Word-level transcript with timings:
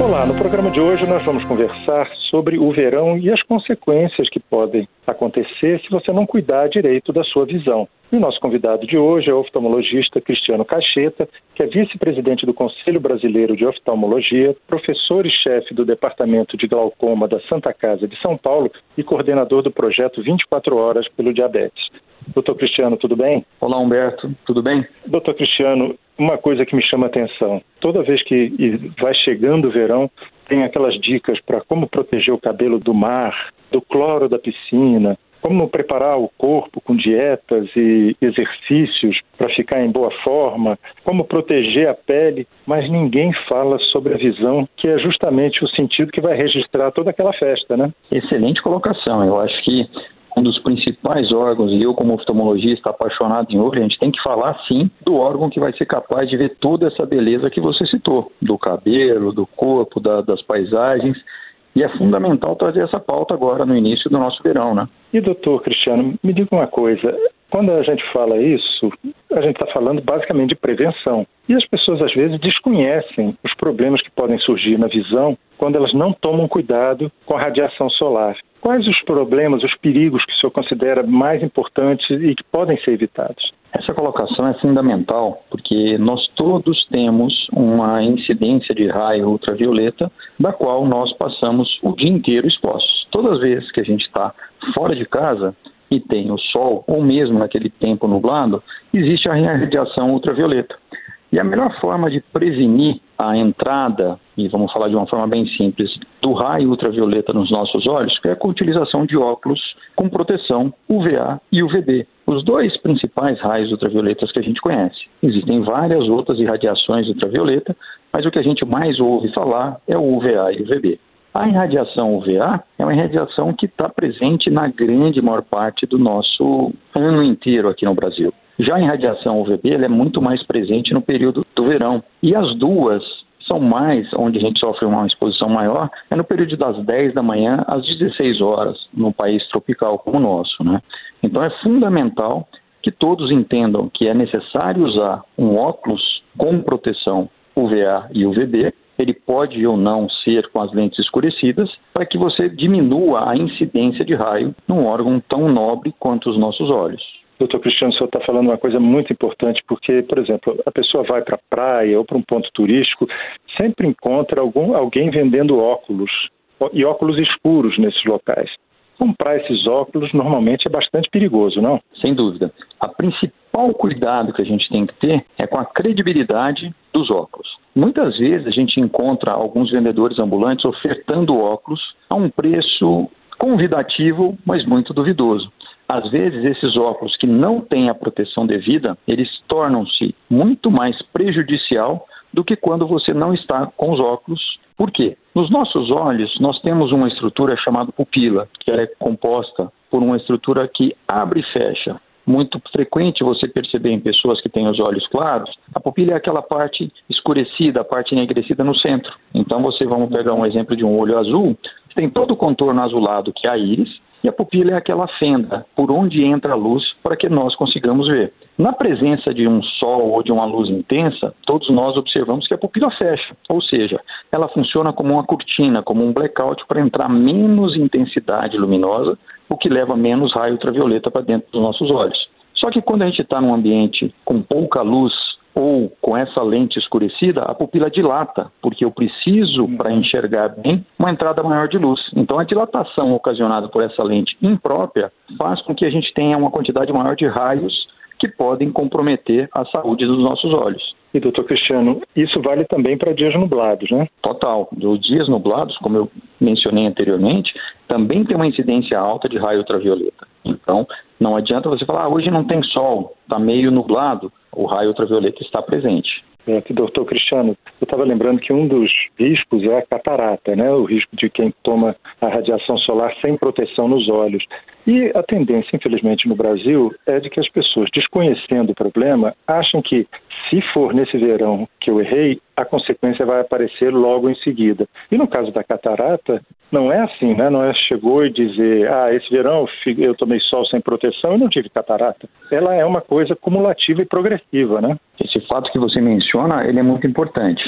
Olá, 0.00 0.26
no 0.26 0.34
programa 0.34 0.70
de 0.70 0.80
hoje 0.80 1.06
nós 1.06 1.24
vamos 1.24 1.44
conversar 1.44 2.10
sobre 2.30 2.58
o 2.58 2.72
verão 2.72 3.18
e 3.18 3.30
as 3.30 3.42
consequências 3.42 4.28
que 4.28 4.40
podem 4.40 4.88
acontecer 5.06 5.80
se 5.80 5.90
você 5.90 6.12
não 6.12 6.26
cuidar 6.26 6.68
direito 6.68 7.12
da 7.12 7.22
sua 7.24 7.44
visão. 7.44 7.88
E 8.12 8.16
o 8.16 8.20
nosso 8.20 8.38
convidado 8.40 8.86
de 8.86 8.98
hoje 8.98 9.30
é 9.30 9.34
o 9.34 9.40
oftalmologista 9.40 10.20
Cristiano 10.20 10.64
Cacheta, 10.64 11.28
que 11.54 11.62
é 11.62 11.66
vice-presidente 11.66 12.44
do 12.44 12.52
Conselho 12.52 13.00
Brasileiro 13.00 13.56
de 13.56 13.64
Oftalmologia, 13.64 14.54
professor 14.66 15.24
e 15.24 15.30
chefe 15.30 15.72
do 15.72 15.84
Departamento 15.84 16.56
de 16.56 16.66
Glaucoma 16.66 17.26
da 17.26 17.40
Santa 17.48 17.72
Casa 17.72 18.06
de 18.06 18.20
São 18.20 18.36
Paulo 18.36 18.70
e 18.98 19.02
coordenador 19.02 19.62
do 19.62 19.70
projeto 19.70 20.22
24 20.22 20.76
Horas 20.76 21.08
pelo 21.08 21.32
Diabetes. 21.32 21.88
Doutor 22.34 22.54
Cristiano, 22.56 22.96
tudo 22.96 23.16
bem? 23.16 23.44
Olá, 23.60 23.78
Humberto, 23.78 24.30
tudo 24.46 24.62
bem? 24.62 24.86
Doutor 25.06 25.34
Cristiano, 25.34 25.96
uma 26.22 26.38
coisa 26.38 26.64
que 26.64 26.76
me 26.76 26.82
chama 26.82 27.06
atenção: 27.06 27.60
toda 27.80 28.02
vez 28.02 28.22
que 28.22 28.92
vai 29.00 29.14
chegando 29.14 29.68
o 29.68 29.70
verão, 29.70 30.10
tem 30.48 30.62
aquelas 30.62 30.94
dicas 31.00 31.40
para 31.40 31.60
como 31.60 31.88
proteger 31.88 32.32
o 32.32 32.40
cabelo 32.40 32.78
do 32.78 32.94
mar, 32.94 33.50
do 33.70 33.80
cloro 33.80 34.28
da 34.28 34.38
piscina, 34.38 35.18
como 35.40 35.68
preparar 35.68 36.18
o 36.18 36.30
corpo 36.38 36.80
com 36.80 36.94
dietas 36.94 37.68
e 37.74 38.16
exercícios 38.22 39.20
para 39.36 39.48
ficar 39.48 39.84
em 39.84 39.90
boa 39.90 40.10
forma, 40.22 40.78
como 41.02 41.24
proteger 41.24 41.88
a 41.88 41.94
pele, 41.94 42.46
mas 42.64 42.88
ninguém 42.88 43.32
fala 43.48 43.76
sobre 43.90 44.14
a 44.14 44.16
visão, 44.16 44.68
que 44.76 44.86
é 44.86 44.98
justamente 44.98 45.64
o 45.64 45.68
sentido 45.68 46.12
que 46.12 46.20
vai 46.20 46.36
registrar 46.36 46.92
toda 46.92 47.10
aquela 47.10 47.32
festa, 47.32 47.76
né? 47.76 47.92
Excelente 48.10 48.62
colocação. 48.62 49.24
Eu 49.24 49.40
acho 49.40 49.60
que 49.64 49.88
um 50.36 50.42
dos 50.42 50.58
principais 50.60 51.30
órgãos, 51.32 51.72
e 51.72 51.82
eu 51.82 51.94
como 51.94 52.14
oftalmologista 52.14 52.90
apaixonado 52.90 53.50
em 53.50 53.58
olho, 53.58 53.78
a 53.78 53.82
gente 53.82 53.98
tem 53.98 54.10
que 54.10 54.22
falar 54.22 54.58
sim 54.66 54.90
do 55.04 55.16
órgão 55.16 55.50
que 55.50 55.60
vai 55.60 55.72
ser 55.74 55.86
capaz 55.86 56.28
de 56.28 56.36
ver 56.36 56.56
toda 56.60 56.86
essa 56.86 57.04
beleza 57.04 57.50
que 57.50 57.60
você 57.60 57.86
citou, 57.86 58.32
do 58.40 58.58
cabelo, 58.58 59.32
do 59.32 59.46
corpo, 59.46 60.00
da, 60.00 60.20
das 60.20 60.42
paisagens, 60.42 61.16
e 61.74 61.82
é 61.82 61.88
fundamental 61.96 62.54
trazer 62.56 62.82
essa 62.82 63.00
pauta 63.00 63.34
agora 63.34 63.64
no 63.64 63.76
início 63.76 64.10
do 64.10 64.18
nosso 64.18 64.42
verão, 64.42 64.74
né? 64.74 64.88
E 65.12 65.20
doutor 65.20 65.62
Cristiano, 65.62 66.14
me 66.22 66.32
diga 66.32 66.54
uma 66.54 66.66
coisa, 66.66 67.16
quando 67.50 67.70
a 67.70 67.82
gente 67.82 68.02
fala 68.12 68.38
isso, 68.38 68.90
a 69.32 69.40
gente 69.42 69.60
está 69.60 69.66
falando 69.72 70.02
basicamente 70.02 70.50
de 70.50 70.56
prevenção. 70.56 71.26
E 71.48 71.54
as 71.54 71.66
pessoas 71.66 72.00
às 72.00 72.14
vezes 72.14 72.40
desconhecem 72.40 73.36
os 73.44 73.54
problemas 73.54 74.00
que 74.00 74.10
podem 74.10 74.38
surgir 74.38 74.78
na 74.78 74.86
visão 74.86 75.36
quando 75.58 75.76
elas 75.76 75.92
não 75.92 76.12
tomam 76.12 76.48
cuidado 76.48 77.10
com 77.26 77.36
a 77.36 77.40
radiação 77.40 77.90
solar. 77.90 78.36
Quais 78.62 78.86
os 78.86 79.02
problemas, 79.02 79.64
os 79.64 79.74
perigos 79.78 80.24
que 80.24 80.32
o 80.32 80.36
senhor 80.36 80.52
considera 80.52 81.02
mais 81.02 81.42
importantes 81.42 82.08
e 82.08 82.32
que 82.32 82.44
podem 82.44 82.80
ser 82.82 82.92
evitados? 82.92 83.52
Essa 83.72 83.92
colocação 83.92 84.46
é 84.46 84.54
fundamental 84.54 85.42
porque 85.50 85.98
nós 85.98 86.28
todos 86.36 86.86
temos 86.86 87.48
uma 87.52 88.00
incidência 88.04 88.72
de 88.72 88.86
raio 88.86 89.28
ultravioleta 89.28 90.12
da 90.38 90.52
qual 90.52 90.86
nós 90.86 91.12
passamos 91.14 91.76
o 91.82 91.90
dia 91.96 92.08
inteiro 92.08 92.46
expostos. 92.46 93.08
Todas 93.10 93.32
as 93.32 93.40
vezes 93.40 93.72
que 93.72 93.80
a 93.80 93.84
gente 93.84 94.02
está 94.02 94.32
fora 94.72 94.94
de 94.94 95.06
casa 95.06 95.56
e 95.90 95.98
tem 95.98 96.30
o 96.30 96.38
sol, 96.38 96.84
ou 96.86 97.02
mesmo 97.02 97.40
naquele 97.40 97.68
tempo 97.68 98.06
nublado, 98.06 98.62
existe 98.94 99.28
a 99.28 99.34
radiação 99.34 100.12
ultravioleta. 100.12 100.76
E 101.32 101.40
a 101.40 101.42
melhor 101.42 101.76
forma 101.80 102.08
de 102.08 102.20
prevenir 102.32 103.00
a 103.18 103.36
entrada, 103.36 104.20
e 104.36 104.46
vamos 104.46 104.72
falar 104.72 104.88
de 104.88 104.94
uma 104.94 105.06
forma 105.06 105.26
bem 105.26 105.46
simples, 105.56 105.90
do 106.22 106.32
raio 106.32 106.70
ultravioleta 106.70 107.32
nos 107.32 107.50
nossos 107.50 107.86
olhos 107.86 108.18
é 108.24 108.34
com 108.36 108.48
a 108.48 108.50
utilização 108.52 109.04
de 109.04 109.16
óculos 109.16 109.60
com 109.96 110.08
proteção 110.08 110.72
UVA 110.88 111.40
e 111.50 111.62
UVB. 111.62 112.06
Os 112.26 112.44
dois 112.44 112.76
principais 112.80 113.38
raios 113.40 113.72
ultravioletas 113.72 114.30
que 114.30 114.38
a 114.38 114.42
gente 114.42 114.60
conhece. 114.60 115.00
Existem 115.20 115.60
várias 115.62 116.08
outras 116.08 116.38
irradiações 116.38 117.08
ultravioleta, 117.08 117.76
mas 118.12 118.24
o 118.24 118.30
que 118.30 118.38
a 118.38 118.42
gente 118.42 118.64
mais 118.64 119.00
ouve 119.00 119.32
falar 119.34 119.78
é 119.88 119.98
o 119.98 120.16
UVA 120.16 120.52
e 120.52 120.62
o 120.62 120.64
UVB. 120.64 121.00
A 121.34 121.48
irradiação 121.48 122.16
UVA 122.16 122.62
é 122.78 122.84
uma 122.84 122.94
irradiação 122.94 123.52
que 123.52 123.66
está 123.66 123.88
presente 123.88 124.48
na 124.48 124.68
grande 124.68 125.20
maior 125.20 125.42
parte 125.42 125.86
do 125.86 125.98
nosso 125.98 126.72
ano 126.94 127.22
inteiro 127.22 127.68
aqui 127.68 127.84
no 127.84 127.94
Brasil. 127.94 128.32
Já 128.60 128.76
a 128.76 128.80
irradiação 128.80 129.40
UVB 129.40 129.70
é 129.70 129.88
muito 129.88 130.22
mais 130.22 130.42
presente 130.44 130.94
no 130.94 131.02
período 131.02 131.40
do 131.56 131.64
verão. 131.64 132.02
E 132.22 132.36
as 132.36 132.54
duas 132.56 133.02
são 133.46 133.60
mais, 133.60 134.08
onde 134.14 134.38
a 134.38 134.40
gente 134.40 134.58
sofre 134.58 134.84
uma 134.86 135.06
exposição 135.06 135.48
maior, 135.48 135.90
é 136.10 136.16
no 136.16 136.24
período 136.24 136.56
das 136.56 136.76
10 136.84 137.14
da 137.14 137.22
manhã 137.22 137.64
às 137.66 137.84
16 137.86 138.40
horas, 138.40 138.78
no 138.92 139.12
país 139.12 139.46
tropical 139.48 139.98
como 139.98 140.18
o 140.18 140.20
nosso. 140.20 140.62
Né? 140.64 140.80
Então 141.22 141.42
é 141.42 141.50
fundamental 141.62 142.48
que 142.82 142.90
todos 142.90 143.30
entendam 143.30 143.88
que 143.92 144.08
é 144.08 144.14
necessário 144.14 144.84
usar 144.84 145.22
um 145.38 145.56
óculos 145.56 146.22
com 146.36 146.60
proteção 146.60 147.28
UVA 147.54 148.08
e 148.12 148.26
UVB. 148.26 148.74
Ele 148.98 149.14
pode 149.14 149.64
ou 149.66 149.76
não 149.76 150.08
ser 150.08 150.48
com 150.50 150.60
as 150.60 150.72
lentes 150.72 150.98
escurecidas, 150.98 151.70
para 151.92 152.04
que 152.04 152.18
você 152.18 152.48
diminua 152.48 153.30
a 153.30 153.36
incidência 153.36 154.04
de 154.04 154.14
raio 154.14 154.54
num 154.66 154.84
órgão 154.84 155.20
tão 155.20 155.48
nobre 155.48 155.94
quanto 155.98 156.30
os 156.30 156.38
nossos 156.38 156.70
olhos. 156.70 157.21
Doutor 157.42 157.58
Cristiano, 157.58 157.92
o 157.92 157.96
senhor 157.96 158.06
está 158.06 158.20
falando 158.20 158.50
uma 158.50 158.56
coisa 158.56 158.78
muito 158.78 159.12
importante, 159.12 159.64
porque, 159.66 160.00
por 160.02 160.18
exemplo, 160.18 160.56
a 160.64 160.70
pessoa 160.70 161.02
vai 161.02 161.22
para 161.22 161.34
a 161.34 161.40
praia 161.50 161.98
ou 161.98 162.04
para 162.04 162.16
um 162.16 162.22
ponto 162.22 162.48
turístico, 162.54 163.08
sempre 163.56 163.88
encontra 163.88 164.40
algum, 164.40 164.76
alguém 164.76 165.10
vendendo 165.10 165.58
óculos, 165.58 166.10
e 166.72 166.84
óculos 166.84 167.18
escuros 167.18 167.76
nesses 167.78 168.04
locais. 168.04 168.48
Comprar 168.96 169.38
esses 169.38 169.66
óculos 169.66 170.12
normalmente 170.12 170.68
é 170.68 170.70
bastante 170.70 171.10
perigoso, 171.10 171.60
não? 171.60 171.80
Sem 172.00 172.14
dúvida. 172.14 172.52
A 172.78 172.86
principal 172.86 173.74
cuidado 173.74 174.32
que 174.32 174.42
a 174.42 174.46
gente 174.46 174.68
tem 174.68 174.86
que 174.86 174.94
ter 175.00 175.24
é 175.36 175.44
com 175.44 175.58
a 175.58 175.64
credibilidade 175.64 176.72
dos 176.92 177.10
óculos. 177.10 177.48
Muitas 177.74 178.16
vezes 178.18 178.46
a 178.46 178.52
gente 178.52 178.78
encontra 178.78 179.32
alguns 179.32 179.72
vendedores 179.72 180.16
ambulantes 180.20 180.64
ofertando 180.64 181.36
óculos 181.36 181.80
a 182.08 182.14
um 182.14 182.30
preço 182.30 183.10
convidativo, 183.36 184.38
mas 184.46 184.64
muito 184.64 184.94
duvidoso. 184.94 185.50
Às 185.92 186.10
vezes, 186.10 186.42
esses 186.42 186.74
óculos 186.74 187.14
que 187.18 187.26
não 187.26 187.60
têm 187.60 187.90
a 187.90 187.94
proteção 187.94 188.46
devida, 188.46 188.96
eles 189.06 189.28
tornam-se 189.46 190.14
muito 190.30 190.70
mais 190.70 190.96
prejudicial 191.12 192.06
do 192.32 192.42
que 192.42 192.56
quando 192.56 192.86
você 192.86 193.12
não 193.12 193.34
está 193.34 193.66
com 193.76 193.92
os 193.92 194.00
óculos. 194.00 194.40
Por 194.74 194.90
quê? 194.90 195.18
Nos 195.34 195.50
nossos 195.50 195.90
olhos, 195.90 196.34
nós 196.40 196.58
temos 196.62 196.92
uma 196.92 197.08
estrutura 197.08 197.54
chamada 197.58 197.92
pupila, 197.92 198.48
que 198.60 198.70
ela 198.70 198.80
é 198.80 198.86
composta 198.98 199.70
por 199.90 200.02
uma 200.02 200.16
estrutura 200.16 200.66
que 200.66 200.96
abre 201.06 201.40
e 201.40 201.52
fecha. 201.52 202.00
Muito 202.26 202.58
frequente 202.72 203.22
você 203.22 203.46
perceber 203.46 203.90
em 203.90 204.00
pessoas 204.00 204.40
que 204.40 204.48
têm 204.48 204.66
os 204.66 204.80
olhos 204.80 205.06
claros, 205.08 205.54
a 205.74 205.80
pupila 205.80 206.12
é 206.12 206.16
aquela 206.16 206.40
parte 206.40 206.90
escurecida, 207.10 207.82
a 207.82 207.84
parte 207.84 208.14
enegrecida 208.14 208.64
no 208.64 208.74
centro. 208.74 209.12
Então, 209.34 209.60
você 209.60 209.84
vamos 209.84 210.08
pegar 210.08 210.32
um 210.32 210.46
exemplo 210.46 210.74
de 210.74 210.86
um 210.86 210.98
olho 210.98 211.18
azul, 211.18 211.54
tem 211.94 212.08
todo 212.08 212.30
o 212.30 212.36
contorno 212.36 212.80
azulado 212.80 213.30
que 213.30 213.46
é 213.46 213.50
a 213.50 213.58
íris, 213.58 214.00
e 214.22 214.28
a 214.28 214.32
pupila 214.32 214.72
é 214.72 214.76
aquela 214.76 215.08
fenda 215.18 215.66
por 215.74 215.90
onde 215.90 216.22
entra 216.24 216.52
a 216.52 216.56
luz 216.56 216.84
para 217.02 217.16
que 217.16 217.28
nós 217.28 217.54
consigamos 217.56 218.06
ver. 218.06 218.32
Na 218.56 218.72
presença 218.72 219.34
de 219.34 219.48
um 219.48 219.62
sol 219.62 220.10
ou 220.12 220.22
de 220.22 220.30
uma 220.30 220.44
luz 220.44 220.68
intensa, 220.68 221.34
todos 221.46 221.68
nós 221.70 221.96
observamos 221.96 222.46
que 222.46 222.54
a 222.54 222.58
pupila 222.58 222.90
fecha, 222.92 223.34
ou 223.48 223.60
seja, 223.60 224.00
ela 224.30 224.48
funciona 224.48 224.92
como 224.92 225.14
uma 225.14 225.24
cortina, 225.24 225.82
como 225.82 226.04
um 226.04 226.12
blackout 226.12 226.64
para 226.66 226.80
entrar 226.80 227.08
menos 227.08 227.76
intensidade 227.76 228.56
luminosa, 228.56 229.18
o 229.48 229.56
que 229.56 229.68
leva 229.68 229.96
menos 229.96 230.34
raio 230.34 230.52
ultravioleta 230.52 231.10
para 231.10 231.22
dentro 231.22 231.50
dos 231.50 231.62
nossos 231.62 231.90
olhos. 231.90 232.28
Só 232.54 232.70
que 232.70 232.80
quando 232.80 233.02
a 233.02 233.06
gente 233.06 233.22
está 233.22 233.40
num 233.40 233.54
ambiente 233.54 234.14
com 234.24 234.40
pouca 234.40 234.82
luz 234.82 235.12
ou 235.54 235.92
com 236.00 236.16
essa 236.16 236.42
lente 236.42 236.78
escurecida, 236.78 237.42
a 237.42 237.54
pupila 237.54 237.90
dilata, 237.90 238.50
porque 238.60 238.84
eu 238.84 238.90
preciso, 238.90 239.68
para 239.76 239.92
enxergar 239.92 240.48
bem, 240.48 240.84
uma 240.98 241.10
entrada 241.10 241.42
maior 241.42 241.68
de 241.68 241.78
luz. 241.78 242.00
Então, 242.16 242.38
a 242.38 242.44
dilatação 242.44 243.12
ocasionada 243.12 243.68
por 243.68 243.82
essa 243.82 244.02
lente 244.02 244.36
imprópria 244.40 245.12
faz 245.36 245.60
com 245.62 245.74
que 245.74 245.84
a 245.84 245.90
gente 245.90 246.12
tenha 246.14 246.36
uma 246.36 246.50
quantidade 246.50 246.92
maior 246.92 247.14
de 247.14 247.26
raios 247.26 247.86
que 248.18 248.28
podem 248.28 248.70
comprometer 248.70 249.48
a 249.52 249.64
saúde 249.66 250.06
dos 250.06 250.18
nossos 250.18 250.52
olhos. 250.54 250.94
E, 251.12 251.20
doutor 251.20 251.44
Cristiano, 251.44 252.00
isso 252.16 252.40
vale 252.40 252.64
também 252.64 252.96
para 252.96 253.12
dias 253.12 253.34
nublados, 253.34 253.90
né? 253.90 254.08
Total. 254.22 254.68
Os 254.72 255.00
dias 255.00 255.28
nublados, 255.28 255.76
como 255.78 255.96
eu 255.96 256.10
mencionei 256.42 256.86
anteriormente, 256.86 257.52
também 257.88 258.24
tem 258.24 258.36
uma 258.36 258.46
incidência 258.46 258.98
alta 258.98 259.28
de 259.28 259.38
raio 259.38 259.60
ultravioleta. 259.60 260.26
Então, 260.44 260.86
não 261.20 261.36
adianta 261.36 261.68
você 261.68 261.84
falar, 261.86 262.04
ah, 262.04 262.08
hoje 262.08 262.30
não 262.30 262.44
tem 262.44 262.62
sol, 262.64 263.14
está 263.24 263.38
meio 263.38 263.70
nublado 263.70 264.32
o 264.54 264.66
raio 264.66 264.88
ultravioleta 264.88 265.42
está 265.42 265.62
presente. 265.62 266.22
É, 266.46 266.60
doutor 266.70 267.04
Cristiano, 267.04 267.56
eu 267.80 267.84
estava 267.84 268.02
lembrando 268.02 268.40
que 268.40 268.52
um 268.52 268.66
dos 268.66 268.90
riscos 269.16 269.62
é 269.62 269.78
a 269.78 269.86
catarata, 269.86 270.56
né? 270.56 270.70
o 270.72 270.84
risco 270.84 271.14
de 271.14 271.30
quem 271.30 271.54
toma 271.62 271.94
a 272.20 272.28
radiação 272.28 272.76
solar 272.78 273.14
sem 273.20 273.36
proteção 273.36 273.86
nos 273.86 274.08
olhos. 274.08 274.44
E 274.86 275.12
a 275.14 275.22
tendência, 275.22 275.76
infelizmente, 275.76 276.28
no 276.28 276.34
Brasil 276.34 276.92
é 277.06 277.20
de 277.20 277.30
que 277.30 277.38
as 277.38 277.48
pessoas, 277.48 277.88
desconhecendo 277.94 278.70
o 278.70 278.74
problema, 278.74 279.34
acham 279.46 279.80
que 279.80 280.06
se 280.50 280.60
for 280.72 280.92
nesse 280.92 281.16
verão 281.16 281.68
que 281.80 281.90
eu 281.90 282.00
errei, 282.00 282.40
a 282.56 282.64
consequência 282.64 283.24
vai 283.24 283.40
aparecer 283.40 283.92
logo 283.92 284.28
em 284.28 284.34
seguida. 284.36 284.86
E 285.10 285.16
no 285.16 285.28
caso 285.28 285.52
da 285.52 285.62
catarata, 285.62 286.42
não 286.70 286.92
é 286.92 287.00
assim, 287.00 287.34
né? 287.34 287.48
Não 287.48 287.62
é 287.62 287.72
chegou 287.74 288.26
e 288.26 288.30
dizer, 288.30 288.90
ah, 288.90 289.14
esse 289.14 289.30
verão 289.30 289.66
eu 289.98 290.14
tomei 290.14 290.40
sol 290.40 290.66
sem 290.66 290.80
proteção 290.80 291.36
e 291.36 291.38
não 291.38 291.48
tive 291.48 291.68
catarata. 291.68 292.28
Ela 292.50 292.74
é 292.74 292.84
uma 292.84 293.00
coisa 293.00 293.36
cumulativa 293.36 294.02
e 294.02 294.06
progressiva, 294.06 294.80
né? 294.80 294.98
Esse 295.20 295.40
fato 295.46 295.70
que 295.70 295.78
você 295.78 296.00
menciona, 296.00 296.66
ele 296.66 296.80
é 296.80 296.82
muito 296.82 297.06
importante. 297.06 297.62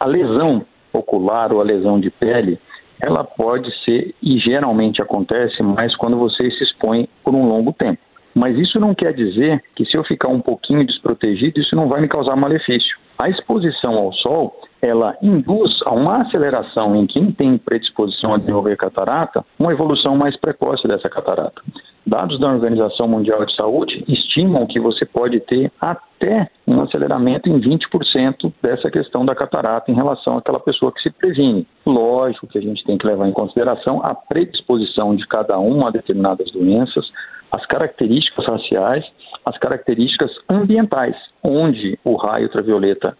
A 0.00 0.06
lesão 0.06 0.64
ocular 0.92 1.52
ou 1.52 1.60
a 1.60 1.64
lesão 1.64 2.00
de 2.00 2.10
pele, 2.10 2.58
ela 3.00 3.24
pode 3.24 3.70
ser 3.84 4.14
e 4.22 4.38
geralmente 4.38 5.02
acontece 5.02 5.62
mais 5.62 5.96
quando 5.96 6.16
você 6.16 6.50
se 6.50 6.64
expõe 6.64 7.08
por 7.22 7.34
um 7.34 7.46
longo 7.46 7.72
tempo. 7.72 8.00
Mas 8.34 8.58
isso 8.58 8.80
não 8.80 8.94
quer 8.94 9.12
dizer 9.12 9.62
que 9.76 9.84
se 9.84 9.96
eu 9.96 10.02
ficar 10.02 10.28
um 10.28 10.40
pouquinho 10.40 10.84
desprotegido, 10.84 11.60
isso 11.60 11.76
não 11.76 11.88
vai 11.88 12.00
me 12.00 12.08
causar 12.08 12.34
malefício. 12.34 12.98
A 13.16 13.28
exposição 13.28 13.94
ao 13.94 14.12
sol, 14.12 14.60
ela 14.82 15.16
induz 15.22 15.70
a 15.86 15.92
uma 15.92 16.22
aceleração 16.22 16.96
em 16.96 17.06
quem 17.06 17.30
tem 17.30 17.56
predisposição 17.56 18.34
a 18.34 18.38
desenvolver 18.38 18.76
catarata, 18.76 19.44
uma 19.56 19.72
evolução 19.72 20.16
mais 20.16 20.36
precoce 20.36 20.86
dessa 20.88 21.08
catarata. 21.08 21.62
Dados 22.06 22.38
da 22.38 22.52
Organização 22.52 23.08
Mundial 23.08 23.46
de 23.46 23.56
Saúde 23.56 24.04
estimam 24.06 24.66
que 24.66 24.78
você 24.78 25.06
pode 25.06 25.40
ter 25.40 25.72
até 25.80 26.50
um 26.66 26.82
aceleramento 26.82 27.48
em 27.48 27.58
20% 27.58 28.52
dessa 28.62 28.90
questão 28.90 29.24
da 29.24 29.34
catarata 29.34 29.90
em 29.90 29.94
relação 29.94 30.36
àquela 30.36 30.60
pessoa 30.60 30.92
que 30.92 31.00
se 31.00 31.10
previne. 31.10 31.66
Lógico 31.86 32.46
que 32.46 32.58
a 32.58 32.60
gente 32.60 32.84
tem 32.84 32.98
que 32.98 33.06
levar 33.06 33.26
em 33.26 33.32
consideração 33.32 34.04
a 34.04 34.14
predisposição 34.14 35.16
de 35.16 35.26
cada 35.26 35.58
um 35.58 35.86
a 35.86 35.90
determinadas 35.90 36.50
doenças, 36.50 37.10
as 37.50 37.64
características 37.66 38.46
raciais, 38.46 39.04
as 39.46 39.56
características 39.58 40.30
ambientais, 40.50 41.16
onde 41.42 41.98
o 42.04 42.16
raio 42.16 42.46
ultravioleta 42.46 43.16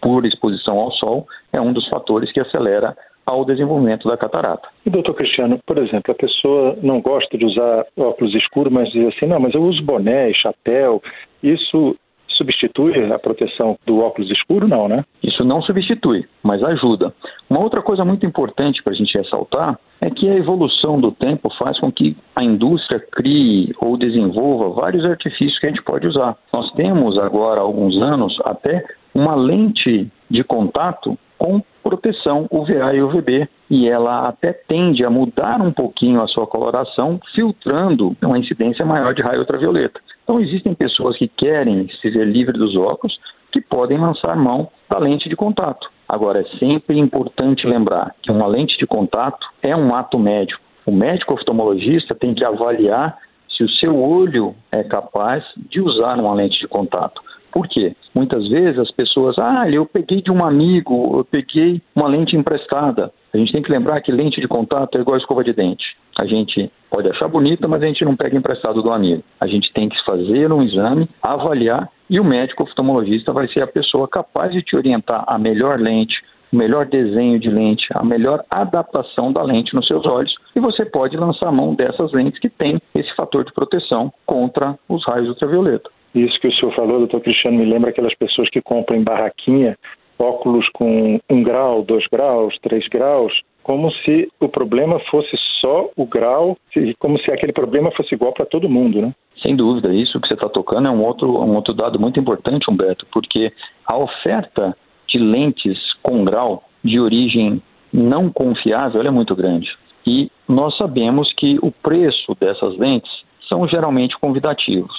por 0.00 0.24
exposição 0.24 0.78
ao 0.78 0.90
sol 0.92 1.26
é 1.52 1.60
um 1.60 1.72
dos 1.72 1.86
fatores 1.88 2.32
que 2.32 2.40
acelera 2.40 2.96
ao 3.24 3.44
desenvolvimento 3.44 4.08
da 4.08 4.16
catarata. 4.16 4.68
E 4.84 4.90
doutor 4.90 5.14
Cristiano, 5.14 5.58
por 5.66 5.78
exemplo, 5.78 6.12
a 6.12 6.14
pessoa 6.14 6.76
não 6.82 7.00
gosta 7.00 7.36
de 7.38 7.44
usar 7.44 7.86
óculos 7.96 8.34
escuros, 8.34 8.72
mas 8.72 8.90
diz 8.90 9.06
assim, 9.08 9.26
não, 9.26 9.40
mas 9.40 9.54
eu 9.54 9.62
uso 9.62 9.82
boné, 9.82 10.32
chapéu, 10.34 11.02
isso 11.42 11.96
substitui 12.36 13.12
a 13.12 13.18
proteção 13.18 13.78
do 13.86 14.00
óculos 14.00 14.30
escuro, 14.30 14.66
não, 14.66 14.88
né? 14.88 15.04
Isso 15.22 15.44
não 15.44 15.62
substitui, 15.62 16.24
mas 16.42 16.62
ajuda. 16.62 17.14
Uma 17.48 17.60
outra 17.60 17.82
coisa 17.82 18.04
muito 18.04 18.26
importante 18.26 18.82
para 18.82 18.92
a 18.92 18.96
gente 18.96 19.16
ressaltar 19.16 19.78
é 20.00 20.10
que 20.10 20.28
a 20.28 20.34
evolução 20.34 21.00
do 21.00 21.12
tempo 21.12 21.48
faz 21.58 21.78
com 21.78 21.92
que 21.92 22.16
a 22.34 22.42
indústria 22.42 23.00
crie 23.12 23.72
ou 23.78 23.96
desenvolva 23.96 24.80
vários 24.80 25.04
artifícios 25.04 25.58
que 25.58 25.66
a 25.66 25.68
gente 25.68 25.82
pode 25.82 26.06
usar. 26.06 26.36
Nós 26.52 26.70
temos 26.72 27.18
agora, 27.18 27.60
há 27.60 27.62
alguns 27.62 27.96
anos, 28.00 28.36
até 28.44 28.84
uma 29.14 29.34
lente 29.34 30.10
de 30.32 30.42
contato 30.42 31.16
com 31.36 31.62
proteção 31.82 32.46
UVA 32.50 32.94
e 32.94 33.02
UVB, 33.02 33.48
e 33.68 33.88
ela 33.88 34.28
até 34.28 34.52
tende 34.52 35.04
a 35.04 35.10
mudar 35.10 35.60
um 35.60 35.72
pouquinho 35.72 36.22
a 36.22 36.28
sua 36.28 36.46
coloração, 36.46 37.20
filtrando 37.34 38.16
uma 38.22 38.38
incidência 38.38 38.84
maior 38.84 39.12
de 39.12 39.22
raio 39.22 39.40
ultravioleta. 39.40 40.00
Então, 40.22 40.40
existem 40.40 40.74
pessoas 40.74 41.18
que 41.18 41.28
querem 41.28 41.88
se 42.00 42.10
ver 42.10 42.26
livre 42.26 42.56
dos 42.56 42.76
óculos 42.76 43.18
que 43.50 43.60
podem 43.60 43.98
lançar 43.98 44.36
mão 44.36 44.68
da 44.88 44.98
lente 44.98 45.28
de 45.28 45.36
contato. 45.36 45.90
Agora, 46.08 46.40
é 46.40 46.58
sempre 46.58 46.98
importante 46.98 47.66
lembrar 47.66 48.14
que 48.22 48.30
uma 48.30 48.46
lente 48.46 48.78
de 48.78 48.86
contato 48.86 49.46
é 49.62 49.76
um 49.76 49.94
ato 49.94 50.18
médico. 50.18 50.62
O 50.86 50.92
médico 50.92 51.34
oftalmologista 51.34 52.14
tem 52.14 52.34
que 52.34 52.44
avaliar 52.44 53.18
se 53.56 53.64
o 53.64 53.68
seu 53.68 54.00
olho 54.00 54.54
é 54.70 54.82
capaz 54.82 55.44
de 55.56 55.80
usar 55.80 56.18
uma 56.18 56.34
lente 56.34 56.58
de 56.58 56.68
contato. 56.68 57.20
Por 57.52 57.68
quê? 57.68 57.94
Muitas 58.14 58.48
vezes 58.48 58.78
as 58.78 58.90
pessoas, 58.90 59.38
ah, 59.38 59.68
eu 59.70 59.84
peguei 59.84 60.22
de 60.22 60.32
um 60.32 60.44
amigo, 60.44 61.18
eu 61.18 61.24
peguei 61.24 61.82
uma 61.94 62.08
lente 62.08 62.34
emprestada. 62.34 63.12
A 63.32 63.36
gente 63.36 63.52
tem 63.52 63.62
que 63.62 63.70
lembrar 63.70 64.00
que 64.00 64.10
lente 64.10 64.40
de 64.40 64.48
contato 64.48 64.96
é 64.96 65.00
igual 65.00 65.16
escova 65.16 65.44
de 65.44 65.52
dente. 65.52 65.84
A 66.18 66.26
gente 66.26 66.70
pode 66.90 67.08
achar 67.08 67.28
bonita, 67.28 67.68
mas 67.68 67.82
a 67.82 67.86
gente 67.86 68.04
não 68.04 68.16
pega 68.16 68.36
emprestado 68.36 68.82
do 68.82 68.90
amigo. 68.90 69.22
A 69.40 69.46
gente 69.46 69.72
tem 69.72 69.88
que 69.88 70.04
fazer 70.04 70.52
um 70.52 70.62
exame, 70.62 71.08
avaliar 71.22 71.88
e 72.08 72.20
o 72.20 72.24
médico 72.24 72.62
oftalmologista 72.62 73.32
vai 73.32 73.48
ser 73.48 73.62
a 73.62 73.66
pessoa 73.66 74.08
capaz 74.08 74.52
de 74.52 74.62
te 74.62 74.76
orientar 74.76 75.24
a 75.26 75.38
melhor 75.38 75.78
lente, 75.78 76.14
o 76.52 76.56
melhor 76.56 76.86
desenho 76.86 77.38
de 77.38 77.48
lente, 77.48 77.86
a 77.94 78.04
melhor 78.04 78.44
adaptação 78.50 79.32
da 79.32 79.42
lente 79.42 79.74
nos 79.74 79.86
seus 79.86 80.04
olhos. 80.06 80.34
E 80.54 80.60
você 80.60 80.84
pode 80.84 81.16
lançar 81.16 81.50
mão 81.50 81.74
dessas 81.74 82.12
lentes 82.12 82.38
que 82.38 82.50
têm 82.50 82.80
esse 82.94 83.14
fator 83.14 83.44
de 83.44 83.52
proteção 83.52 84.12
contra 84.26 84.78
os 84.88 85.04
raios 85.06 85.28
ultravioleta. 85.28 85.90
Isso 86.14 86.38
que 86.40 86.48
o 86.48 86.52
senhor 86.52 86.74
falou, 86.74 86.98
doutor 86.98 87.20
Cristiano, 87.20 87.58
me 87.58 87.64
lembra 87.64 87.90
aquelas 87.90 88.14
pessoas 88.14 88.48
que 88.50 88.60
compram 88.60 88.96
em 88.96 89.02
barraquinha 89.02 89.76
óculos 90.22 90.68
com 90.72 91.20
um 91.28 91.42
grau, 91.42 91.82
dois 91.82 92.06
graus, 92.06 92.56
três 92.62 92.86
graus, 92.88 93.32
como 93.62 93.90
se 93.90 94.30
o 94.40 94.48
problema 94.48 94.98
fosse 95.10 95.36
só 95.60 95.88
o 95.96 96.06
grau, 96.06 96.56
como 96.98 97.18
se 97.18 97.30
aquele 97.30 97.52
problema 97.52 97.90
fosse 97.92 98.14
igual 98.14 98.32
para 98.32 98.46
todo 98.46 98.68
mundo, 98.68 99.00
né? 99.00 99.12
Sem 99.42 99.56
dúvida, 99.56 99.92
isso 99.92 100.20
que 100.20 100.28
você 100.28 100.34
está 100.34 100.48
tocando 100.48 100.86
é 100.86 100.90
um 100.90 101.02
outro, 101.02 101.28
um 101.42 101.56
outro 101.56 101.74
dado 101.74 101.98
muito 101.98 102.18
importante, 102.20 102.70
Humberto, 102.70 103.06
porque 103.12 103.52
a 103.86 103.96
oferta 103.96 104.76
de 105.08 105.18
lentes 105.18 105.78
com 106.02 106.24
grau 106.24 106.62
de 106.84 107.00
origem 107.00 107.60
não 107.92 108.30
confiável 108.30 109.02
é 109.02 109.10
muito 109.10 109.34
grande. 109.34 109.68
E 110.06 110.30
nós 110.48 110.76
sabemos 110.76 111.32
que 111.34 111.58
o 111.62 111.70
preço 111.70 112.36
dessas 112.40 112.76
lentes 112.78 113.10
são 113.48 113.66
geralmente 113.68 114.16
convidativos. 114.18 114.94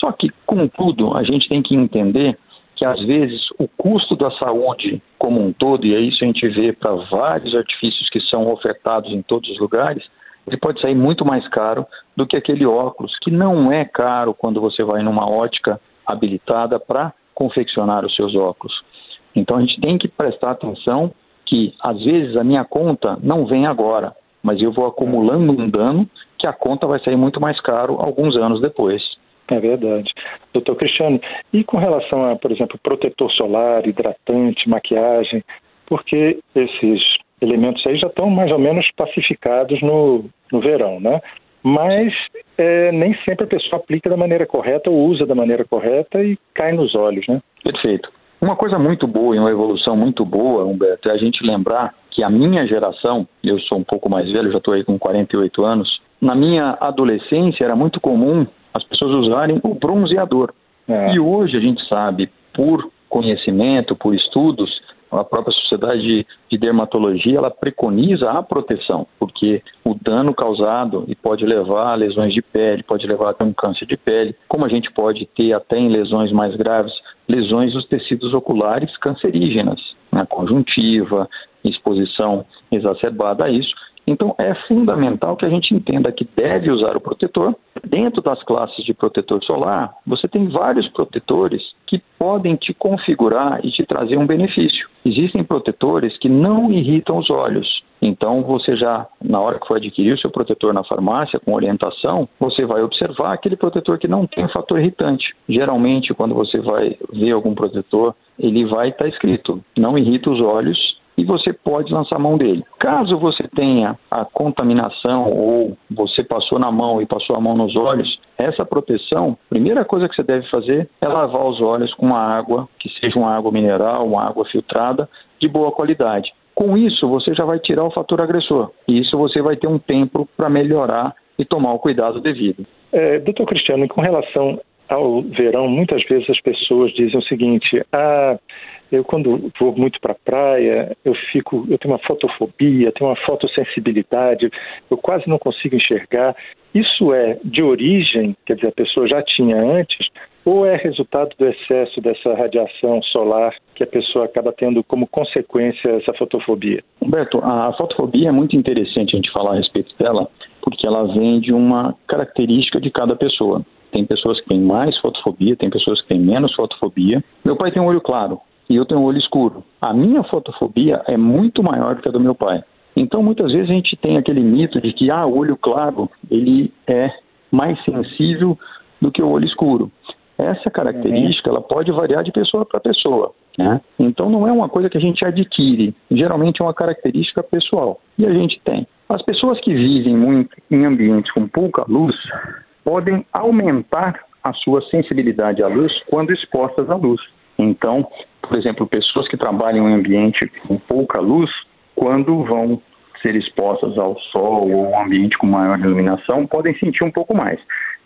Só 0.00 0.10
que, 0.12 0.30
contudo, 0.46 1.14
a 1.14 1.22
gente 1.22 1.48
tem 1.48 1.62
que 1.62 1.74
entender 1.74 2.38
que 2.74 2.84
às 2.86 2.98
vezes 3.04 3.42
o 3.58 3.68
custo 3.68 4.16
da 4.16 4.30
saúde 4.32 5.02
como 5.18 5.38
um 5.38 5.52
todo, 5.52 5.86
e 5.86 5.94
é 5.94 6.00
isso 6.00 6.24
a 6.24 6.26
gente 6.26 6.48
vê 6.48 6.72
para 6.72 6.94
vários 7.10 7.54
artifícios 7.54 8.08
que 8.08 8.20
são 8.22 8.50
ofertados 8.50 9.12
em 9.12 9.20
todos 9.20 9.50
os 9.50 9.58
lugares, 9.58 10.02
ele 10.46 10.56
pode 10.56 10.80
sair 10.80 10.94
muito 10.94 11.22
mais 11.22 11.46
caro 11.48 11.86
do 12.16 12.26
que 12.26 12.36
aquele 12.36 12.64
óculos, 12.64 13.14
que 13.20 13.30
não 13.30 13.70
é 13.70 13.84
caro 13.84 14.32
quando 14.32 14.62
você 14.62 14.82
vai 14.82 15.02
numa 15.02 15.28
ótica 15.30 15.78
habilitada 16.06 16.80
para 16.80 17.12
confeccionar 17.34 18.04
os 18.06 18.16
seus 18.16 18.34
óculos. 18.34 18.72
Então 19.36 19.58
a 19.58 19.60
gente 19.60 19.78
tem 19.78 19.98
que 19.98 20.08
prestar 20.08 20.52
atenção 20.52 21.12
que 21.44 21.74
às 21.82 22.02
vezes 22.02 22.34
a 22.36 22.42
minha 22.42 22.64
conta 22.64 23.18
não 23.22 23.44
vem 23.44 23.66
agora, 23.66 24.16
mas 24.42 24.60
eu 24.62 24.72
vou 24.72 24.86
acumulando 24.86 25.52
um 25.52 25.68
dano 25.68 26.08
que 26.38 26.46
a 26.46 26.52
conta 26.52 26.86
vai 26.86 26.98
sair 27.00 27.16
muito 27.16 27.38
mais 27.40 27.60
caro 27.60 27.96
alguns 28.00 28.34
anos 28.36 28.62
depois. 28.62 29.02
É 29.50 29.58
verdade. 29.58 30.12
Doutor 30.52 30.76
Cristiano, 30.76 31.20
e 31.52 31.64
com 31.64 31.76
relação 31.76 32.30
a, 32.30 32.36
por 32.36 32.52
exemplo, 32.52 32.78
protetor 32.82 33.30
solar, 33.32 33.86
hidratante, 33.86 34.68
maquiagem, 34.68 35.42
porque 35.86 36.38
esses 36.54 37.02
elementos 37.40 37.84
aí 37.86 37.98
já 37.98 38.06
estão 38.06 38.30
mais 38.30 38.52
ou 38.52 38.58
menos 38.58 38.88
pacificados 38.96 39.80
no, 39.82 40.24
no 40.52 40.60
verão, 40.60 41.00
né? 41.00 41.20
Mas 41.62 42.14
é, 42.56 42.92
nem 42.92 43.14
sempre 43.24 43.44
a 43.44 43.48
pessoa 43.48 43.80
aplica 43.80 44.08
da 44.08 44.16
maneira 44.16 44.46
correta 44.46 44.88
ou 44.88 45.08
usa 45.08 45.26
da 45.26 45.34
maneira 45.34 45.64
correta 45.64 46.22
e 46.22 46.38
cai 46.54 46.72
nos 46.72 46.94
olhos, 46.94 47.26
né? 47.26 47.40
Perfeito. 47.62 48.10
Uma 48.40 48.56
coisa 48.56 48.78
muito 48.78 49.06
boa 49.06 49.36
e 49.36 49.38
uma 49.38 49.50
evolução 49.50 49.94
muito 49.94 50.24
boa, 50.24 50.64
Humberto, 50.64 51.10
é 51.10 51.12
a 51.12 51.18
gente 51.18 51.44
lembrar 51.44 51.92
que 52.10 52.22
a 52.22 52.30
minha 52.30 52.66
geração, 52.66 53.28
eu 53.44 53.58
sou 53.60 53.78
um 53.78 53.84
pouco 53.84 54.08
mais 54.08 54.30
velho, 54.32 54.50
já 54.50 54.58
estou 54.58 54.72
aí 54.72 54.82
com 54.82 54.98
48 54.98 55.62
anos, 55.62 56.00
na 56.20 56.34
minha 56.34 56.78
adolescência 56.80 57.64
era 57.64 57.76
muito 57.76 58.00
comum 58.00 58.46
as 58.74 58.84
pessoas 58.84 59.26
usarem 59.26 59.60
o 59.62 59.74
bronzeador. 59.74 60.52
É. 60.88 61.14
E 61.14 61.20
hoje 61.20 61.56
a 61.56 61.60
gente 61.60 61.86
sabe, 61.88 62.30
por 62.54 62.90
conhecimento, 63.08 63.96
por 63.96 64.14
estudos, 64.14 64.80
a 65.10 65.24
própria 65.24 65.52
sociedade 65.52 66.26
de 66.48 66.58
dermatologia 66.58 67.38
ela 67.38 67.50
preconiza 67.50 68.30
a 68.30 68.42
proteção, 68.42 69.06
porque 69.18 69.60
o 69.84 69.94
dano 69.94 70.32
causado 70.32 71.04
e 71.08 71.16
pode 71.16 71.44
levar 71.44 71.92
a 71.92 71.94
lesões 71.96 72.32
de 72.32 72.40
pele, 72.40 72.84
pode 72.84 73.06
levar 73.06 73.30
até 73.30 73.44
um 73.44 73.52
câncer 73.52 73.86
de 73.86 73.96
pele, 73.96 74.36
como 74.48 74.64
a 74.64 74.68
gente 74.68 74.90
pode 74.92 75.26
ter 75.34 75.52
até 75.52 75.76
em 75.76 75.88
lesões 75.88 76.30
mais 76.30 76.54
graves, 76.54 76.92
lesões 77.28 77.72
dos 77.72 77.86
tecidos 77.86 78.32
oculares 78.32 78.96
cancerígenas, 78.98 79.80
na 80.12 80.20
né, 80.20 80.26
conjuntiva, 80.28 81.28
exposição 81.64 82.44
exacerbada 82.70 83.44
a 83.44 83.50
isso. 83.50 83.74
Então, 84.10 84.34
é 84.38 84.52
fundamental 84.66 85.36
que 85.36 85.46
a 85.46 85.48
gente 85.48 85.72
entenda 85.72 86.10
que 86.10 86.26
deve 86.36 86.68
usar 86.68 86.96
o 86.96 87.00
protetor. 87.00 87.54
Dentro 87.86 88.20
das 88.20 88.42
classes 88.42 88.84
de 88.84 88.92
protetor 88.92 89.40
solar, 89.44 89.94
você 90.04 90.26
tem 90.26 90.48
vários 90.48 90.88
protetores 90.88 91.62
que 91.86 92.02
podem 92.18 92.56
te 92.56 92.74
configurar 92.74 93.64
e 93.64 93.70
te 93.70 93.86
trazer 93.86 94.16
um 94.16 94.26
benefício. 94.26 94.88
Existem 95.04 95.44
protetores 95.44 96.18
que 96.18 96.28
não 96.28 96.72
irritam 96.72 97.18
os 97.18 97.30
olhos. 97.30 97.84
Então, 98.02 98.42
você 98.42 98.76
já, 98.76 99.06
na 99.22 99.38
hora 99.38 99.60
que 99.60 99.68
for 99.68 99.76
adquirir 99.76 100.14
o 100.14 100.18
seu 100.18 100.30
protetor 100.30 100.74
na 100.74 100.82
farmácia, 100.82 101.38
com 101.38 101.54
orientação, 101.54 102.28
você 102.40 102.66
vai 102.66 102.82
observar 102.82 103.34
aquele 103.34 103.54
protetor 103.54 103.96
que 103.96 104.08
não 104.08 104.26
tem 104.26 104.48
fator 104.48 104.80
irritante. 104.80 105.36
Geralmente, 105.48 106.12
quando 106.14 106.34
você 106.34 106.58
vai 106.58 106.96
ver 107.12 107.30
algum 107.30 107.54
protetor, 107.54 108.12
ele 108.36 108.64
vai 108.64 108.88
estar 108.88 109.04
tá 109.04 109.08
escrito: 109.08 109.62
não 109.78 109.96
irrita 109.96 110.30
os 110.30 110.40
olhos 110.40 110.99
e 111.20 111.24
você 111.24 111.52
pode 111.52 111.92
lançar 111.92 112.18
mão 112.18 112.38
dele. 112.38 112.64
Caso 112.78 113.18
você 113.18 113.46
tenha 113.54 113.94
a 114.10 114.24
contaminação 114.24 115.30
ou 115.30 115.76
você 115.90 116.24
passou 116.24 116.58
na 116.58 116.72
mão 116.72 117.02
e 117.02 117.04
passou 117.04 117.36
a 117.36 117.40
mão 117.40 117.54
nos 117.54 117.76
olhos, 117.76 118.18
essa 118.38 118.64
proteção, 118.64 119.36
a 119.46 119.48
primeira 119.50 119.84
coisa 119.84 120.08
que 120.08 120.14
você 120.14 120.22
deve 120.22 120.48
fazer 120.48 120.88
é 120.98 121.06
lavar 121.06 121.44
os 121.44 121.60
olhos 121.60 121.92
com 121.92 122.06
uma 122.06 122.18
água, 122.18 122.66
que 122.78 122.88
seja 122.98 123.18
uma 123.18 123.36
água 123.36 123.52
mineral, 123.52 124.06
uma 124.06 124.26
água 124.26 124.46
filtrada, 124.46 125.06
de 125.38 125.46
boa 125.46 125.70
qualidade. 125.70 126.32
Com 126.54 126.74
isso, 126.74 127.06
você 127.06 127.34
já 127.34 127.44
vai 127.44 127.58
tirar 127.58 127.84
o 127.84 127.90
fator 127.90 128.22
agressor. 128.22 128.70
E 128.88 128.98
isso 128.98 129.18
você 129.18 129.42
vai 129.42 129.56
ter 129.56 129.66
um 129.66 129.78
tempo 129.78 130.26
para 130.38 130.48
melhorar 130.48 131.14
e 131.38 131.44
tomar 131.44 131.74
o 131.74 131.78
cuidado 131.78 132.18
devido. 132.18 132.64
É, 132.92 133.18
doutor 133.18 133.44
Cristiano, 133.44 133.86
com 133.88 134.00
relação 134.00 134.58
ao 134.88 135.20
verão, 135.22 135.68
muitas 135.68 136.02
vezes 136.04 136.28
as 136.30 136.40
pessoas 136.40 136.92
dizem 136.94 137.18
o 137.18 137.22
seguinte: 137.22 137.84
ah, 137.92 138.38
eu 138.90 139.04
quando 139.04 139.50
vou 139.58 139.74
muito 139.76 140.00
para 140.00 140.12
a 140.12 140.16
praia, 140.24 140.96
eu 141.04 141.14
fico, 141.32 141.66
eu 141.68 141.78
tenho 141.78 141.94
uma 141.94 142.00
fotofobia, 142.00 142.92
tenho 142.92 143.10
uma 143.10 143.16
fotossensibilidade, 143.16 144.50
eu 144.90 144.96
quase 144.96 145.28
não 145.28 145.38
consigo 145.38 145.76
enxergar. 145.76 146.34
Isso 146.74 147.12
é 147.12 147.38
de 147.44 147.62
origem, 147.62 148.36
quer 148.46 148.54
dizer, 148.54 148.68
a 148.68 148.72
pessoa 148.72 149.08
já 149.08 149.22
tinha 149.22 149.56
antes, 149.56 150.08
ou 150.44 150.64
é 150.64 150.76
resultado 150.76 151.34
do 151.38 151.46
excesso 151.46 152.00
dessa 152.00 152.34
radiação 152.34 153.02
solar 153.02 153.54
que 153.74 153.82
a 153.82 153.86
pessoa 153.86 154.24
acaba 154.24 154.52
tendo 154.52 154.82
como 154.84 155.06
consequência 155.06 155.88
essa 155.90 156.12
fotofobia? 156.14 156.82
Humberto, 157.00 157.38
a 157.42 157.72
fotofobia 157.74 158.28
é 158.28 158.32
muito 158.32 158.56
interessante 158.56 159.14
a 159.14 159.16
gente 159.16 159.32
falar 159.32 159.52
a 159.52 159.56
respeito 159.56 159.94
dela, 159.98 160.28
porque 160.62 160.86
ela 160.86 161.04
vem 161.12 161.40
de 161.40 161.52
uma 161.52 161.94
característica 162.06 162.80
de 162.80 162.90
cada 162.90 163.16
pessoa. 163.16 163.64
Tem 163.92 164.04
pessoas 164.04 164.40
que 164.40 164.48
têm 164.48 164.60
mais 164.60 164.96
fotofobia, 164.98 165.56
tem 165.56 165.68
pessoas 165.68 166.00
que 166.02 166.08
têm 166.08 166.20
menos 166.20 166.54
fotofobia. 166.54 167.22
Meu 167.44 167.56
pai 167.56 167.72
tem 167.72 167.82
um 167.82 167.86
olho 167.86 168.00
claro 168.00 168.40
e 168.70 168.76
eu 168.76 168.86
tenho 168.86 169.00
um 169.00 169.04
olho 169.04 169.18
escuro. 169.18 169.64
A 169.82 169.92
minha 169.92 170.22
fotofobia 170.22 171.02
é 171.08 171.16
muito 171.16 171.60
maior 171.60 171.96
do 171.96 172.02
que 172.02 172.08
a 172.08 172.12
do 172.12 172.20
meu 172.20 172.36
pai. 172.36 172.62
Então, 172.96 173.20
muitas 173.20 173.50
vezes 173.50 173.68
a 173.68 173.72
gente 173.72 173.96
tem 173.96 174.16
aquele 174.16 174.40
mito 174.40 174.80
de 174.80 174.92
que 174.92 175.10
ah, 175.10 175.26
o 175.26 175.36
olho 175.36 175.56
claro 175.56 176.08
ele 176.30 176.72
é 176.86 177.10
mais 177.50 177.82
sensível 177.84 178.56
do 179.02 179.10
que 179.10 179.20
o 179.20 179.28
olho 179.28 179.44
escuro. 179.44 179.90
Essa 180.38 180.70
característica 180.70 181.50
ela 181.50 181.60
pode 181.60 181.90
variar 181.90 182.22
de 182.22 182.30
pessoa 182.30 182.64
para 182.64 182.78
pessoa. 182.78 183.32
Né? 183.58 183.80
Então, 183.98 184.30
não 184.30 184.46
é 184.46 184.52
uma 184.52 184.68
coisa 184.68 184.88
que 184.88 184.96
a 184.96 185.00
gente 185.00 185.24
adquire. 185.24 185.94
Geralmente 186.08 186.62
é 186.62 186.64
uma 186.64 186.72
característica 186.72 187.42
pessoal. 187.42 188.00
E 188.16 188.24
a 188.24 188.32
gente 188.32 188.60
tem. 188.64 188.86
As 189.08 189.20
pessoas 189.22 189.60
que 189.60 189.74
vivem 189.74 190.16
muito 190.16 190.56
em 190.70 190.86
ambientes 190.86 191.32
com 191.32 191.48
pouca 191.48 191.84
luz, 191.88 192.14
podem 192.84 193.26
aumentar 193.32 194.24
a 194.42 194.52
sua 194.52 194.80
sensibilidade 194.82 195.60
à 195.62 195.66
luz 195.66 195.92
quando 196.08 196.32
expostas 196.32 196.88
à 196.88 196.94
luz. 196.94 197.20
Então, 197.58 198.06
por 198.50 198.58
exemplo, 198.58 198.84
pessoas 198.84 199.28
que 199.28 199.36
trabalham 199.36 199.88
em 199.88 199.94
ambiente 199.94 200.44
com 200.66 200.76
pouca 200.76 201.20
luz, 201.20 201.48
quando 201.94 202.42
vão 202.42 202.82
ser 203.22 203.36
expostas 203.36 203.96
ao 203.96 204.18
sol 204.18 204.68
ou 204.68 204.90
um 204.90 205.00
ambiente 205.00 205.38
com 205.38 205.46
maior 205.46 205.78
iluminação, 205.78 206.48
podem 206.48 206.76
sentir 206.76 207.04
um 207.04 207.12
pouco 207.12 207.32
mais. 207.32 207.60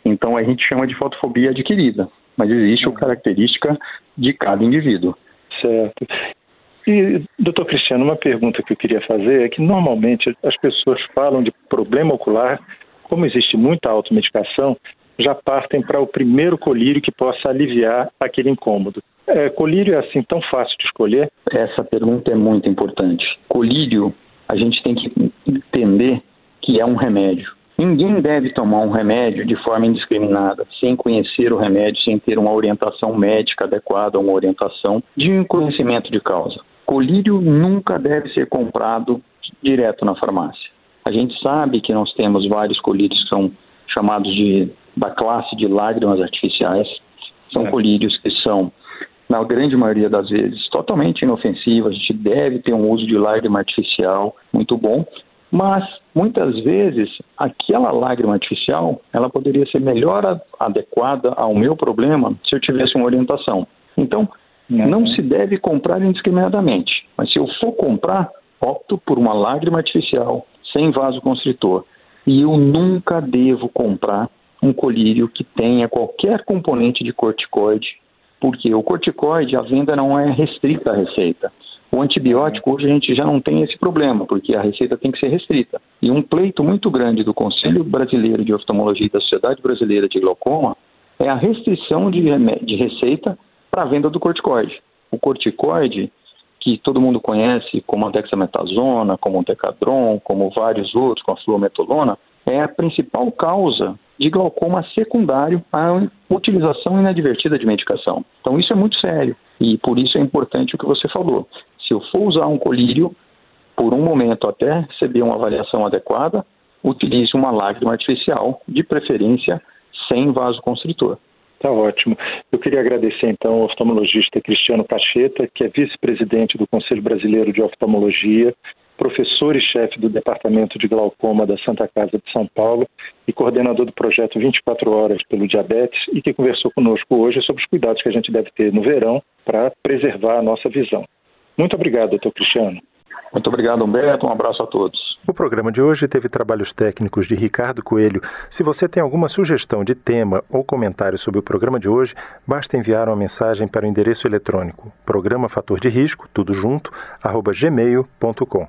Então, 0.04 0.36
a 0.36 0.42
gente 0.42 0.62
chama 0.62 0.86
de 0.86 0.94
fotofobia 0.96 1.48
adquirida, 1.48 2.10
mas 2.36 2.50
existe 2.50 2.86
uma 2.86 2.94
característica 2.94 3.78
de 4.18 4.34
cada 4.34 4.62
indivíduo. 4.62 5.16
Certo. 5.62 6.06
E, 6.86 7.22
doutor 7.38 7.64
Cristiano, 7.64 8.04
uma 8.04 8.16
pergunta 8.16 8.62
que 8.62 8.74
eu 8.74 8.76
queria 8.76 9.00
fazer 9.00 9.46
é 9.46 9.48
que 9.48 9.62
normalmente 9.62 10.36
as 10.44 10.56
pessoas 10.58 11.00
falam 11.14 11.42
de 11.42 11.54
problema 11.70 12.12
ocular 12.12 12.60
como 13.04 13.24
existe 13.24 13.56
muita 13.56 13.88
automedicação, 13.88 14.76
já 15.18 15.34
partem 15.34 15.80
para 15.80 16.00
o 16.00 16.06
primeiro 16.06 16.58
colírio 16.58 17.00
que 17.00 17.12
possa 17.12 17.48
aliviar 17.48 18.10
aquele 18.20 18.50
incômodo. 18.50 19.02
É, 19.26 19.49
colírio 19.50 19.95
é 19.95 19.99
assim 19.99 20.23
tão 20.23 20.40
fácil 20.43 20.76
de 20.78 20.85
escolher? 20.85 21.31
Essa 21.50 21.83
pergunta 21.83 22.31
é 22.31 22.35
muito 22.35 22.69
importante. 22.69 23.25
Colírio, 23.49 24.14
a 24.49 24.57
gente 24.57 24.83
tem 24.83 24.95
que 24.95 25.33
entender 25.47 26.23
que 26.61 26.81
é 26.81 26.85
um 26.85 26.95
remédio. 26.95 27.52
Ninguém 27.76 28.21
deve 28.21 28.52
tomar 28.52 28.81
um 28.81 28.90
remédio 28.90 29.45
de 29.45 29.57
forma 29.57 29.87
indiscriminada, 29.87 30.64
sem 30.78 30.95
conhecer 30.95 31.52
o 31.52 31.59
remédio, 31.59 32.00
sem 32.02 32.19
ter 32.19 32.38
uma 32.38 32.52
orientação 32.52 33.16
médica 33.16 33.64
adequada, 33.64 34.19
uma 34.19 34.33
orientação 34.33 35.02
de 35.16 35.31
um 35.33 35.45
conhecimento 35.45 36.11
de 36.11 36.21
causa. 36.21 36.61
Colírio 36.87 37.40
nunca 37.40 37.99
deve 37.99 38.28
ser 38.28 38.47
comprado 38.47 39.21
direto 39.62 40.04
na 40.04 40.14
farmácia. 40.14 40.71
A 41.04 41.11
gente 41.11 41.38
sabe 41.40 41.81
que 41.81 41.93
nós 41.93 42.12
temos 42.14 42.49
vários 42.49 42.78
colírios 42.81 43.21
que 43.23 43.28
são 43.28 43.50
chamados 43.88 44.33
de 44.33 44.71
da 44.97 45.11
classe 45.11 45.57
de 45.57 45.66
lágrimas 45.66 46.21
artificiais. 46.21 46.88
São 47.52 47.66
é. 47.66 47.71
colírios 47.71 48.16
que 48.19 48.31
são, 48.43 48.73
na 49.34 49.42
grande 49.42 49.76
maioria 49.76 50.08
das 50.08 50.28
vezes, 50.28 50.68
totalmente 50.68 51.22
inofensivos. 51.22 51.90
A 51.90 51.94
gente 51.94 52.12
deve 52.12 52.60
ter 52.60 52.72
um 52.72 52.88
uso 52.88 53.04
de 53.06 53.18
lágrima 53.18 53.58
artificial 53.58 54.36
muito 54.52 54.76
bom, 54.76 55.04
mas 55.50 55.84
muitas 56.14 56.58
vezes 56.60 57.10
aquela 57.36 57.90
lágrima 57.90 58.34
artificial 58.34 59.00
ela 59.12 59.28
poderia 59.28 59.66
ser 59.66 59.80
melhor 59.80 60.40
adequada 60.60 61.30
ao 61.30 61.54
meu 61.54 61.74
problema 61.74 62.34
se 62.48 62.54
eu 62.54 62.60
tivesse 62.60 62.94
uma 62.96 63.06
orientação. 63.06 63.66
Então, 63.96 64.28
uhum. 64.70 64.88
não 64.88 65.06
se 65.08 65.20
deve 65.20 65.58
comprar 65.58 66.00
indiscriminadamente, 66.00 66.92
mas 67.16 67.32
se 67.32 67.38
eu 67.38 67.46
for 67.60 67.72
comprar, 67.72 68.30
opto 68.60 68.96
por 68.98 69.18
uma 69.18 69.34
lágrima 69.34 69.78
artificial 69.78 70.46
sem 70.72 70.92
vasoconstritor. 70.92 71.84
E 72.26 72.40
eu 72.42 72.56
nunca 72.56 73.20
devo 73.20 73.68
comprar 73.68 74.30
um 74.62 74.72
colírio 74.72 75.28
que 75.28 75.44
tenha 75.44 75.88
qualquer 75.88 76.44
componente 76.44 77.04
de 77.04 77.12
corticoide, 77.12 77.86
porque 78.44 78.74
o 78.74 78.82
corticoide, 78.82 79.56
a 79.56 79.62
venda 79.62 79.96
não 79.96 80.20
é 80.20 80.30
restrita 80.30 80.90
à 80.90 80.94
receita. 80.94 81.50
O 81.90 82.02
antibiótico, 82.02 82.74
hoje 82.74 82.84
a 82.84 82.90
gente 82.90 83.14
já 83.14 83.24
não 83.24 83.40
tem 83.40 83.62
esse 83.62 83.78
problema, 83.78 84.26
porque 84.26 84.54
a 84.54 84.60
receita 84.60 84.98
tem 84.98 85.10
que 85.10 85.18
ser 85.18 85.28
restrita. 85.28 85.80
E 86.02 86.10
um 86.10 86.20
pleito 86.20 86.62
muito 86.62 86.90
grande 86.90 87.24
do 87.24 87.32
Conselho 87.32 87.82
Brasileiro 87.82 88.44
de 88.44 88.52
Oftalmologia 88.52 89.06
e 89.06 89.08
da 89.08 89.18
Sociedade 89.18 89.62
Brasileira 89.62 90.06
de 90.10 90.20
Glaucoma 90.20 90.76
é 91.18 91.26
a 91.26 91.34
restrição 91.34 92.10
de, 92.10 92.20
de 92.66 92.76
receita 92.76 93.38
para 93.70 93.84
a 93.84 93.86
venda 93.86 94.10
do 94.10 94.20
corticoide. 94.20 94.78
O 95.10 95.18
corticoide, 95.18 96.12
que 96.60 96.76
todo 96.76 97.00
mundo 97.00 97.22
conhece 97.22 97.80
como 97.86 98.06
a 98.06 98.10
dexametasona, 98.10 99.16
como 99.16 99.40
o 99.40 99.42
decadron, 99.42 100.20
como 100.22 100.50
vários 100.50 100.94
outros, 100.94 101.24
como 101.24 101.38
a 101.38 101.40
fluometolona, 101.40 102.18
é 102.44 102.60
a 102.60 102.68
principal 102.68 103.32
causa 103.32 103.98
de 104.18 104.30
glaucoma 104.30 104.85
secundário 104.94 105.62
à 105.73 106.02
utilização 106.30 106.99
inadvertida 106.99 107.59
de 107.59 107.66
medicação. 107.66 108.25
Então 108.40 108.59
isso 108.59 108.73
é 108.73 108.76
muito 108.76 108.99
sério 109.00 109.37
e 109.61 109.76
por 109.78 109.99
isso 109.99 110.16
é 110.18 110.21
importante 110.21 110.75
o 110.75 110.78
que 110.78 110.87
você 110.87 111.09
falou. 111.09 111.49
Se 111.87 111.92
eu 111.92 112.00
for 112.11 112.23
usar 112.23 112.47
um 112.47 112.59
colírio, 112.59 113.14
por 113.76 113.92
um 113.92 114.02
momento 114.02 114.49
até 114.49 114.80
receber 114.80 115.23
uma 115.23 115.35
avaliação 115.35 115.85
adequada, 115.85 116.44
utilize 116.83 117.33
uma 117.35 117.50
lágrima 117.50 117.92
artificial, 117.92 118.61
de 118.68 118.83
preferência 118.83 119.61
sem 120.09 120.33
vasoconstritor. 120.33 121.18
Tá 121.59 121.71
ótimo. 121.71 122.16
Eu 122.52 122.59
queria 122.59 122.80
agradecer 122.80 123.26
então 123.26 123.54
ao 123.54 123.64
oftalmologista 123.64 124.40
Cristiano 124.40 124.85
Pacheta, 124.85 125.49
que 125.54 125.64
é 125.64 125.68
vice-presidente 125.68 126.59
do 126.59 126.66
Conselho 126.66 127.00
Brasileiro 127.00 127.52
de 127.52 127.62
Oftalmologia, 127.62 128.54
professor 128.96 129.56
e 129.56 129.60
chefe 129.60 129.98
do 129.98 130.08
Departamento 130.08 130.78
de 130.78 130.88
Glaucoma 130.88 131.46
da 131.46 131.56
Santa 131.58 131.88
Casa 131.88 132.18
de 132.18 132.32
São 132.32 132.46
Paulo 132.46 132.86
e 133.26 133.32
coordenador 133.32 133.86
do 133.86 133.92
projeto 133.92 134.38
24 134.38 134.90
Horas 134.90 135.22
pelo 135.28 135.48
Diabetes 135.48 136.00
e 136.12 136.22
que 136.22 136.34
conversou 136.34 136.70
conosco 136.74 137.16
hoje 137.16 137.42
sobre 137.42 137.62
os 137.62 137.68
cuidados 137.68 138.02
que 138.02 138.08
a 138.08 138.12
gente 138.12 138.30
deve 138.30 138.50
ter 138.52 138.72
no 138.72 138.82
verão 138.82 139.22
para 139.44 139.72
preservar 139.82 140.38
a 140.38 140.42
nossa 140.42 140.68
visão. 140.68 141.04
Muito 141.56 141.74
obrigado, 141.76 142.10
doutor 142.10 142.32
Cristiano. 142.32 142.80
Muito 143.32 143.48
obrigado, 143.48 143.84
Humberto. 143.84 144.26
Um 144.26 144.30
abraço 144.30 144.62
a 144.62 144.66
todos. 144.66 145.14
O 145.26 145.34
programa 145.34 145.72
de 145.72 145.82
hoje 145.82 146.06
teve 146.06 146.28
trabalhos 146.28 146.72
técnicos 146.72 147.26
de 147.26 147.34
Ricardo 147.34 147.82
Coelho. 147.82 148.20
Se 148.48 148.62
você 148.62 148.88
tem 148.88 149.02
alguma 149.02 149.28
sugestão 149.28 149.82
de 149.82 149.94
tema 149.94 150.44
ou 150.48 150.62
comentário 150.62 151.18
sobre 151.18 151.40
o 151.40 151.42
programa 151.42 151.80
de 151.80 151.88
hoje, 151.88 152.14
basta 152.46 152.76
enviar 152.76 153.08
uma 153.08 153.16
mensagem 153.16 153.66
para 153.66 153.84
o 153.84 153.88
endereço 153.88 154.28
eletrônico 154.28 154.92
programa 155.04 155.48
fator 155.48 155.80
de 155.80 155.88
risco, 155.88 156.28
tudo 156.32 156.54
junto, 156.54 156.92
arroba 157.22 157.52
gmail.com. 157.52 158.68